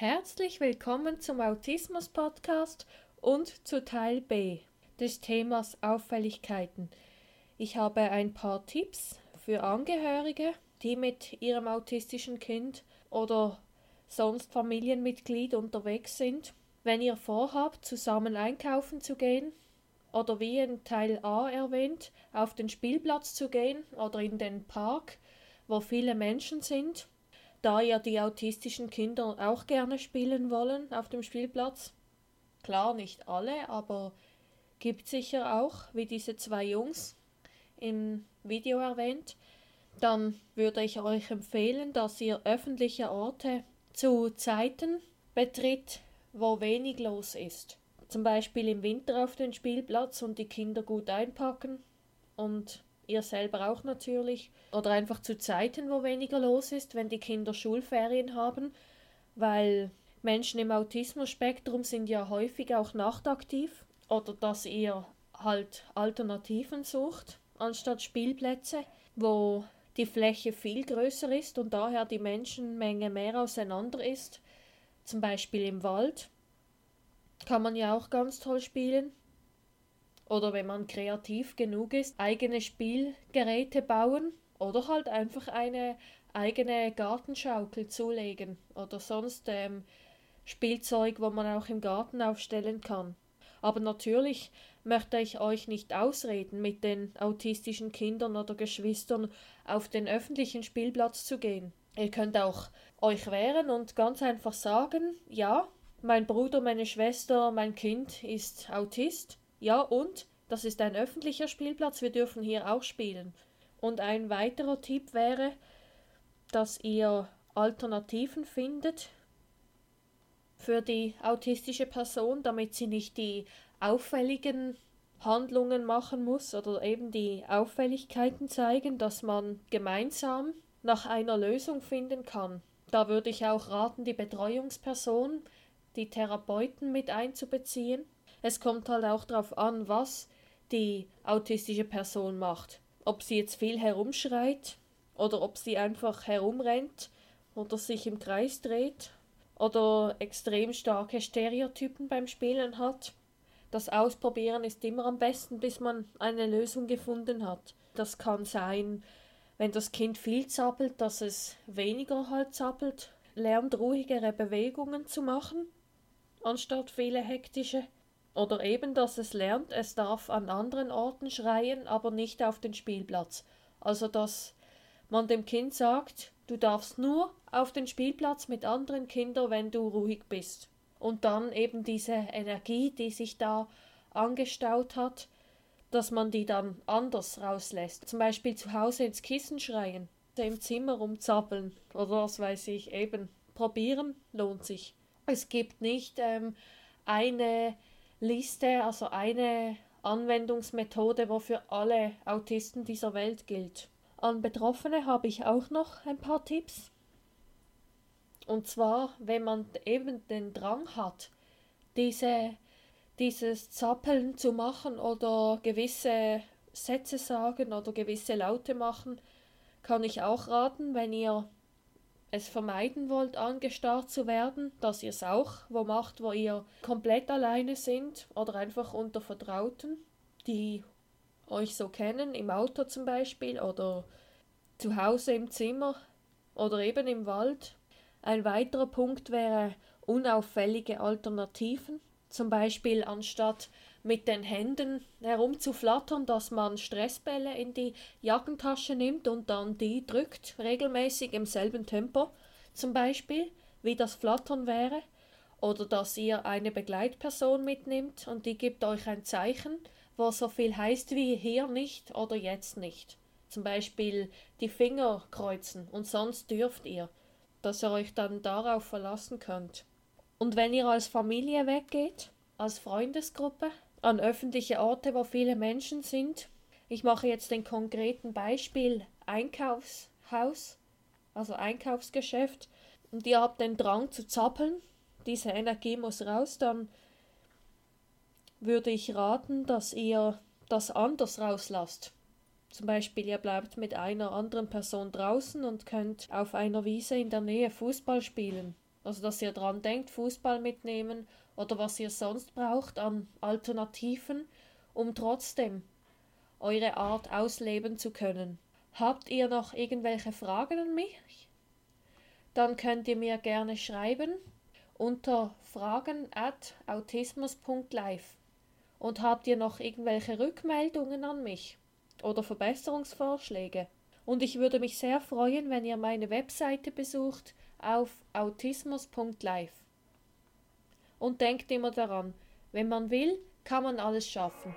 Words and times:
Herzlich 0.00 0.60
willkommen 0.60 1.20
zum 1.20 1.42
Autismus 1.42 2.08
Podcast 2.08 2.86
und 3.20 3.68
zu 3.68 3.84
Teil 3.84 4.22
B 4.22 4.60
des 4.98 5.20
Themas 5.20 5.76
Auffälligkeiten. 5.82 6.88
Ich 7.58 7.76
habe 7.76 8.00
ein 8.00 8.32
paar 8.32 8.64
Tipps 8.64 9.18
für 9.44 9.62
Angehörige, 9.62 10.54
die 10.80 10.96
mit 10.96 11.42
ihrem 11.42 11.68
autistischen 11.68 12.38
Kind 12.38 12.82
oder 13.10 13.60
sonst 14.08 14.50
Familienmitglied 14.50 15.52
unterwegs 15.52 16.16
sind. 16.16 16.54
Wenn 16.82 17.02
ihr 17.02 17.16
vorhabt, 17.16 17.84
zusammen 17.84 18.36
einkaufen 18.36 19.02
zu 19.02 19.16
gehen 19.16 19.52
oder 20.14 20.40
wie 20.40 20.60
in 20.60 20.82
Teil 20.82 21.18
A 21.22 21.50
erwähnt, 21.50 22.10
auf 22.32 22.54
den 22.54 22.70
Spielplatz 22.70 23.34
zu 23.34 23.50
gehen 23.50 23.84
oder 23.98 24.20
in 24.20 24.38
den 24.38 24.64
Park, 24.64 25.18
wo 25.68 25.80
viele 25.80 26.14
Menschen 26.14 26.62
sind, 26.62 27.06
da 27.62 27.80
ja 27.80 27.98
die 27.98 28.20
autistischen 28.20 28.90
Kinder 28.90 29.36
auch 29.38 29.66
gerne 29.66 29.98
spielen 29.98 30.50
wollen 30.50 30.92
auf 30.92 31.08
dem 31.08 31.22
Spielplatz. 31.22 31.92
Klar, 32.62 32.94
nicht 32.94 33.28
alle, 33.28 33.68
aber 33.68 34.12
gibt 34.78 35.06
sicher 35.06 35.60
auch, 35.60 35.74
wie 35.92 36.06
diese 36.06 36.36
zwei 36.36 36.64
Jungs 36.64 37.16
im 37.78 38.24
Video 38.42 38.78
erwähnt. 38.78 39.36
Dann 40.00 40.40
würde 40.54 40.82
ich 40.82 41.00
euch 41.00 41.30
empfehlen, 41.30 41.92
dass 41.92 42.20
ihr 42.20 42.40
öffentliche 42.44 43.10
Orte 43.10 43.64
zu 43.92 44.30
Zeiten 44.30 45.00
betritt, 45.34 46.00
wo 46.32 46.60
wenig 46.60 46.98
los 46.98 47.34
ist. 47.34 47.78
Zum 48.08 48.22
Beispiel 48.22 48.68
im 48.68 48.82
Winter 48.82 49.24
auf 49.24 49.36
den 49.36 49.52
Spielplatz 49.52 50.22
und 50.22 50.38
die 50.38 50.48
Kinder 50.48 50.82
gut 50.82 51.10
einpacken 51.10 51.82
und 52.36 52.82
ihr 53.10 53.22
selber 53.22 53.70
auch 53.70 53.84
natürlich. 53.84 54.50
Oder 54.72 54.90
einfach 54.90 55.20
zu 55.20 55.36
Zeiten, 55.36 55.90
wo 55.90 56.02
weniger 56.02 56.38
los 56.38 56.72
ist, 56.72 56.94
wenn 56.94 57.08
die 57.08 57.20
Kinder 57.20 57.54
Schulferien 57.54 58.34
haben, 58.34 58.72
weil 59.34 59.90
Menschen 60.22 60.60
im 60.60 60.70
Autismus-Spektrum 60.70 61.84
sind 61.84 62.08
ja 62.08 62.28
häufig 62.28 62.74
auch 62.74 62.94
nachtaktiv 62.94 63.84
oder 64.08 64.34
dass 64.34 64.66
ihr 64.66 65.06
halt 65.34 65.84
Alternativen 65.94 66.84
sucht 66.84 67.38
anstatt 67.58 68.02
Spielplätze, 68.02 68.84
wo 69.16 69.64
die 69.96 70.06
Fläche 70.06 70.52
viel 70.52 70.84
größer 70.84 71.36
ist 71.36 71.58
und 71.58 71.70
daher 71.72 72.04
die 72.04 72.18
Menschenmenge 72.18 73.10
mehr 73.10 73.40
auseinander 73.40 74.04
ist. 74.04 74.40
Zum 75.04 75.20
Beispiel 75.20 75.64
im 75.64 75.82
Wald 75.82 76.30
kann 77.46 77.62
man 77.62 77.76
ja 77.76 77.94
auch 77.94 78.10
ganz 78.10 78.40
toll 78.40 78.60
spielen 78.60 79.12
oder 80.30 80.52
wenn 80.52 80.66
man 80.66 80.86
kreativ 80.86 81.56
genug 81.56 81.92
ist, 81.92 82.14
eigene 82.18 82.60
Spielgeräte 82.60 83.82
bauen 83.82 84.32
oder 84.60 84.86
halt 84.86 85.08
einfach 85.08 85.48
eine 85.48 85.96
eigene 86.32 86.92
Gartenschaukel 86.92 87.88
zulegen 87.88 88.56
oder 88.76 89.00
sonst 89.00 89.48
ähm, 89.48 89.82
Spielzeug, 90.44 91.18
wo 91.18 91.30
man 91.30 91.58
auch 91.58 91.68
im 91.68 91.80
Garten 91.80 92.22
aufstellen 92.22 92.80
kann. 92.80 93.16
Aber 93.60 93.80
natürlich 93.80 94.52
möchte 94.84 95.18
ich 95.18 95.40
euch 95.40 95.66
nicht 95.66 95.92
ausreden, 95.92 96.62
mit 96.62 96.84
den 96.84 97.12
autistischen 97.18 97.90
Kindern 97.90 98.36
oder 98.36 98.54
Geschwistern 98.54 99.32
auf 99.64 99.88
den 99.88 100.06
öffentlichen 100.06 100.62
Spielplatz 100.62 101.24
zu 101.24 101.38
gehen. 101.38 101.72
Ihr 101.96 102.10
könnt 102.12 102.38
auch 102.38 102.68
euch 103.00 103.28
wehren 103.28 103.68
und 103.68 103.96
ganz 103.96 104.22
einfach 104.22 104.52
sagen, 104.52 105.16
ja, 105.28 105.66
mein 106.02 106.24
Bruder, 106.26 106.60
meine 106.60 106.86
Schwester, 106.86 107.50
mein 107.50 107.74
Kind 107.74 108.22
ist 108.22 108.70
Autist 108.70 109.39
ja, 109.60 109.80
und 109.80 110.26
das 110.48 110.64
ist 110.64 110.80
ein 110.80 110.96
öffentlicher 110.96 111.46
Spielplatz, 111.46 112.02
wir 112.02 112.10
dürfen 112.10 112.42
hier 112.42 112.70
auch 112.72 112.82
spielen. 112.82 113.34
Und 113.80 114.00
ein 114.00 114.28
weiterer 114.28 114.80
Tipp 114.80 115.14
wäre, 115.14 115.52
dass 116.50 116.80
ihr 116.82 117.28
Alternativen 117.54 118.44
findet 118.44 119.10
für 120.56 120.82
die 120.82 121.14
autistische 121.22 121.86
Person, 121.86 122.42
damit 122.42 122.74
sie 122.74 122.86
nicht 122.86 123.16
die 123.16 123.44
auffälligen 123.78 124.76
Handlungen 125.20 125.84
machen 125.84 126.24
muss 126.24 126.54
oder 126.54 126.82
eben 126.82 127.10
die 127.10 127.44
Auffälligkeiten 127.48 128.48
zeigen, 128.48 128.98
dass 128.98 129.22
man 129.22 129.60
gemeinsam 129.70 130.54
nach 130.82 131.06
einer 131.06 131.36
Lösung 131.36 131.82
finden 131.82 132.24
kann. 132.24 132.62
Da 132.90 133.08
würde 133.08 133.30
ich 133.30 133.46
auch 133.46 133.68
raten, 133.68 134.04
die 134.04 134.14
Betreuungsperson, 134.14 135.42
die 135.96 136.10
Therapeuten 136.10 136.92
mit 136.92 137.10
einzubeziehen 137.10 138.04
es 138.42 138.60
kommt 138.60 138.88
halt 138.88 139.04
auch 139.04 139.24
darauf 139.24 139.56
an, 139.56 139.88
was 139.88 140.28
die 140.72 141.08
autistische 141.24 141.84
Person 141.84 142.38
macht. 142.38 142.80
Ob 143.04 143.22
sie 143.22 143.38
jetzt 143.38 143.56
viel 143.56 143.78
herumschreit 143.78 144.78
oder 145.14 145.42
ob 145.42 145.58
sie 145.58 145.76
einfach 145.76 146.26
herumrennt 146.26 147.10
oder 147.54 147.76
sich 147.78 148.06
im 148.06 148.18
Kreis 148.18 148.60
dreht 148.60 149.10
oder 149.58 150.16
extrem 150.18 150.72
starke 150.72 151.20
Stereotypen 151.20 152.08
beim 152.08 152.26
Spielen 152.26 152.78
hat. 152.78 153.12
Das 153.70 153.88
Ausprobieren 153.88 154.64
ist 154.64 154.84
immer 154.84 155.04
am 155.06 155.18
besten, 155.18 155.58
bis 155.58 155.80
man 155.80 156.08
eine 156.18 156.46
Lösung 156.46 156.86
gefunden 156.86 157.46
hat. 157.46 157.74
Das 157.94 158.18
kann 158.18 158.44
sein, 158.44 159.04
wenn 159.58 159.72
das 159.72 159.92
Kind 159.92 160.16
viel 160.16 160.46
zappelt, 160.46 161.00
dass 161.00 161.20
es 161.20 161.56
weniger 161.66 162.30
halt 162.30 162.54
zappelt, 162.54 163.12
lernt 163.34 163.78
ruhigere 163.78 164.32
Bewegungen 164.32 165.06
zu 165.06 165.22
machen, 165.22 165.66
anstatt 166.42 166.90
viele 166.90 167.20
hektische. 167.20 167.84
Oder 168.34 168.62
eben, 168.62 168.94
dass 168.94 169.18
es 169.18 169.32
lernt, 169.32 169.72
es 169.72 169.94
darf 169.94 170.30
an 170.30 170.48
anderen 170.48 170.90
Orten 170.90 171.30
schreien, 171.30 171.86
aber 171.88 172.10
nicht 172.10 172.42
auf 172.42 172.60
den 172.60 172.74
Spielplatz. 172.74 173.44
Also, 173.80 174.08
dass 174.08 174.54
man 175.08 175.26
dem 175.26 175.44
Kind 175.44 175.74
sagt, 175.74 176.32
du 176.46 176.56
darfst 176.56 176.98
nur 176.98 177.34
auf 177.50 177.72
den 177.72 177.86
Spielplatz 177.86 178.48
mit 178.48 178.64
anderen 178.64 179.08
Kindern, 179.08 179.50
wenn 179.50 179.70
du 179.70 179.88
ruhig 179.88 180.22
bist. 180.28 180.68
Und 180.98 181.24
dann 181.24 181.52
eben 181.52 181.82
diese 181.82 182.12
Energie, 182.12 182.90
die 182.90 183.10
sich 183.10 183.38
da 183.38 183.68
angestaut 184.10 184.96
hat, 184.96 185.28
dass 185.90 186.10
man 186.10 186.30
die 186.30 186.46
dann 186.46 186.80
anders 186.86 187.40
rauslässt. 187.40 188.08
Zum 188.08 188.18
Beispiel 188.18 188.54
zu 188.54 188.72
Hause 188.72 189.04
ins 189.04 189.22
Kissen 189.22 189.58
schreien, 189.58 190.08
im 190.36 190.60
Zimmer 190.60 190.94
rumzappeln 190.94 191.74
oder 191.92 192.22
was 192.22 192.38
weiß 192.38 192.68
ich, 192.68 192.92
eben 192.92 193.28
probieren 193.54 194.14
lohnt 194.32 194.64
sich. 194.64 194.94
Es 195.26 195.48
gibt 195.48 195.80
nicht 195.80 196.18
ähm, 196.18 196.54
eine 197.04 197.76
Liste, 198.20 198.84
also 198.84 199.08
eine 199.08 199.76
Anwendungsmethode, 200.02 201.28
wo 201.28 201.38
für 201.38 201.62
alle 201.70 202.12
Autisten 202.24 202.84
dieser 202.84 203.14
Welt 203.14 203.46
gilt. 203.46 203.88
An 204.18 204.42
Betroffene 204.42 205.06
habe 205.06 205.26
ich 205.26 205.46
auch 205.46 205.70
noch 205.70 206.04
ein 206.04 206.18
paar 206.18 206.44
Tipps. 206.44 206.90
Und 208.46 208.66
zwar, 208.66 209.14
wenn 209.18 209.44
man 209.44 209.66
eben 209.86 210.26
den 210.28 210.52
Drang 210.52 210.96
hat, 210.96 211.30
diese, 211.96 212.56
dieses 213.18 213.70
Zappeln 213.70 214.36
zu 214.36 214.52
machen 214.52 214.98
oder 214.98 215.58
gewisse 215.62 216.42
Sätze 216.72 217.16
sagen 217.16 217.72
oder 217.72 217.92
gewisse 217.92 218.34
Laute 218.34 218.74
machen, 218.74 219.20
kann 219.82 220.04
ich 220.04 220.20
auch 220.22 220.48
raten, 220.48 220.94
wenn 220.94 221.12
ihr 221.12 221.48
es 222.30 222.48
vermeiden 222.48 223.08
wollt, 223.08 223.36
angestarrt 223.36 224.10
zu 224.10 224.26
werden, 224.26 224.72
dass 224.80 225.02
ihr 225.02 225.10
es 225.10 225.22
auch 225.22 225.54
wo 225.68 225.84
macht, 225.84 226.22
wo 226.22 226.32
ihr 226.32 226.64
komplett 226.82 227.30
alleine 227.30 227.76
sind 227.76 228.28
oder 228.34 228.54
einfach 228.54 228.94
unter 228.94 229.20
Vertrauten, 229.20 229.98
die 230.46 230.84
euch 231.48 231.74
so 231.74 231.88
kennen, 231.88 232.34
im 232.34 232.50
Auto 232.50 232.84
zum 232.84 233.04
Beispiel 233.04 233.60
oder 233.60 234.04
zu 234.78 234.96
Hause 234.96 235.34
im 235.34 235.50
Zimmer 235.50 235.96
oder 236.54 236.78
eben 236.78 237.06
im 237.06 237.26
Wald. 237.26 237.76
Ein 238.22 238.44
weiterer 238.44 238.86
Punkt 238.86 239.30
wäre 239.30 239.74
unauffällige 240.02 241.00
Alternativen, 241.00 242.00
zum 242.28 242.48
Beispiel 242.48 243.02
anstatt 243.02 243.70
mit 244.02 244.28
den 244.28 244.42
Händen 244.42 245.04
herumzuflattern, 245.20 246.26
dass 246.26 246.50
man 246.50 246.78
Stressbälle 246.78 247.56
in 247.56 247.74
die 247.74 247.94
Jackentasche 248.22 248.94
nimmt 248.94 249.28
und 249.28 249.50
dann 249.50 249.78
die 249.78 250.06
drückt, 250.06 250.56
regelmäßig 250.58 251.32
im 251.32 251.46
selben 251.46 251.86
Tempo, 251.86 252.30
zum 252.72 252.92
Beispiel, 252.92 253.50
wie 253.82 253.96
das 253.96 254.14
Flattern 254.14 254.66
wäre, 254.66 255.02
oder 255.60 255.84
dass 255.84 256.16
ihr 256.16 256.46
eine 256.46 256.70
Begleitperson 256.70 257.64
mitnimmt 257.64 258.26
und 258.28 258.46
die 258.46 258.56
gibt 258.56 258.82
euch 258.84 259.06
ein 259.06 259.24
Zeichen, 259.24 259.78
wo 260.16 260.30
so 260.30 260.48
viel 260.48 260.76
heißt 260.76 261.10
wie 261.12 261.36
hier 261.36 261.66
nicht 261.66 262.14
oder 262.14 262.36
jetzt 262.36 262.76
nicht. 262.76 263.18
Zum 263.48 263.64
Beispiel 263.64 264.30
die 264.60 264.68
Finger 264.68 265.24
kreuzen 265.30 265.88
und 265.90 266.06
sonst 266.06 266.50
dürft 266.50 266.86
ihr, 266.86 267.08
dass 267.62 267.82
ihr 267.82 267.90
euch 267.90 268.14
dann 268.14 268.42
darauf 268.42 268.84
verlassen 268.84 269.38
könnt. 269.38 269.84
Und 270.38 270.56
wenn 270.56 270.72
ihr 270.72 270.86
als 270.86 271.08
Familie 271.08 271.66
weggeht, 271.66 272.30
als 272.56 272.78
Freundesgruppe, 272.78 273.70
an 274.02 274.20
öffentliche 274.20 274.80
Orte, 274.80 275.14
wo 275.14 275.24
viele 275.24 275.56
Menschen 275.56 276.02
sind. 276.02 276.48
Ich 276.88 277.04
mache 277.04 277.28
jetzt 277.28 277.50
den 277.50 277.64
konkreten 277.64 278.32
Beispiel 278.32 279.06
Einkaufshaus, 279.26 280.78
also 281.34 281.54
Einkaufsgeschäft, 281.54 282.68
und 283.12 283.26
ihr 283.26 283.40
habt 283.40 283.60
den 283.60 283.76
Drang 283.76 284.10
zu 284.10 284.26
zappeln, 284.26 284.80
diese 285.26 285.50
Energie 285.50 285.96
muss 285.96 286.22
raus, 286.22 286.58
dann 286.58 286.88
würde 288.60 288.90
ich 288.90 289.14
raten, 289.14 289.66
dass 289.66 289.92
ihr 289.92 290.40
das 290.68 290.90
anders 290.90 291.38
rauslasst. 291.38 292.12
Zum 292.70 292.86
Beispiel, 292.86 293.26
ihr 293.26 293.38
bleibt 293.38 293.76
mit 293.76 293.94
einer 293.94 294.30
anderen 294.32 294.68
Person 294.68 295.10
draußen 295.10 295.64
und 295.64 295.86
könnt 295.86 296.28
auf 296.30 296.54
einer 296.54 296.84
Wiese 296.84 297.16
in 297.16 297.30
der 297.30 297.40
Nähe 297.40 297.70
Fußball 297.70 298.22
spielen. 298.22 298.76
Also, 299.04 299.22
dass 299.22 299.40
ihr 299.40 299.52
dran 299.52 299.82
denkt, 299.82 300.10
Fußball 300.10 300.60
mitnehmen 300.60 301.26
oder 301.56 301.78
was 301.78 301.98
ihr 302.00 302.10
sonst 302.10 302.54
braucht 302.54 302.98
an 302.98 303.28
Alternativen, 303.40 304.46
um 304.94 305.14
trotzdem 305.14 305.82
eure 306.58 306.96
Art 306.96 307.32
ausleben 307.32 307.98
zu 307.98 308.10
können. 308.10 308.58
Habt 308.94 309.30
ihr 309.30 309.48
noch 309.48 309.72
irgendwelche 309.72 310.32
Fragen 310.32 310.78
an 310.78 310.94
mich? 310.94 311.48
Dann 312.54 312.76
könnt 312.76 313.08
ihr 313.08 313.16
mir 313.16 313.38
gerne 313.38 313.76
schreiben 313.76 314.32
unter 315.00 315.54
fragen 315.62 316.28
at 316.34 316.74
autismus.live. 316.86 318.36
Und 318.98 319.22
habt 319.22 319.46
ihr 319.46 319.56
noch 319.56 319.80
irgendwelche 319.80 320.38
Rückmeldungen 320.38 321.24
an 321.24 321.42
mich 321.42 321.78
oder 322.22 322.42
Verbesserungsvorschläge? 322.42 323.86
Und 324.30 324.44
ich 324.44 324.60
würde 324.60 324.78
mich 324.78 324.96
sehr 324.96 325.20
freuen, 325.20 325.70
wenn 325.70 325.84
ihr 325.84 325.96
meine 325.96 326.30
Webseite 326.30 326.92
besucht 326.92 327.52
auf 327.78 328.10
autismus.live. 328.32 329.72
Und 331.18 331.40
denkt 331.40 331.72
immer 331.72 331.90
daran, 331.90 332.32
wenn 332.70 332.88
man 332.88 333.10
will, 333.10 333.40
kann 333.64 333.82
man 333.82 333.98
alles 333.98 334.30
schaffen. 334.30 334.72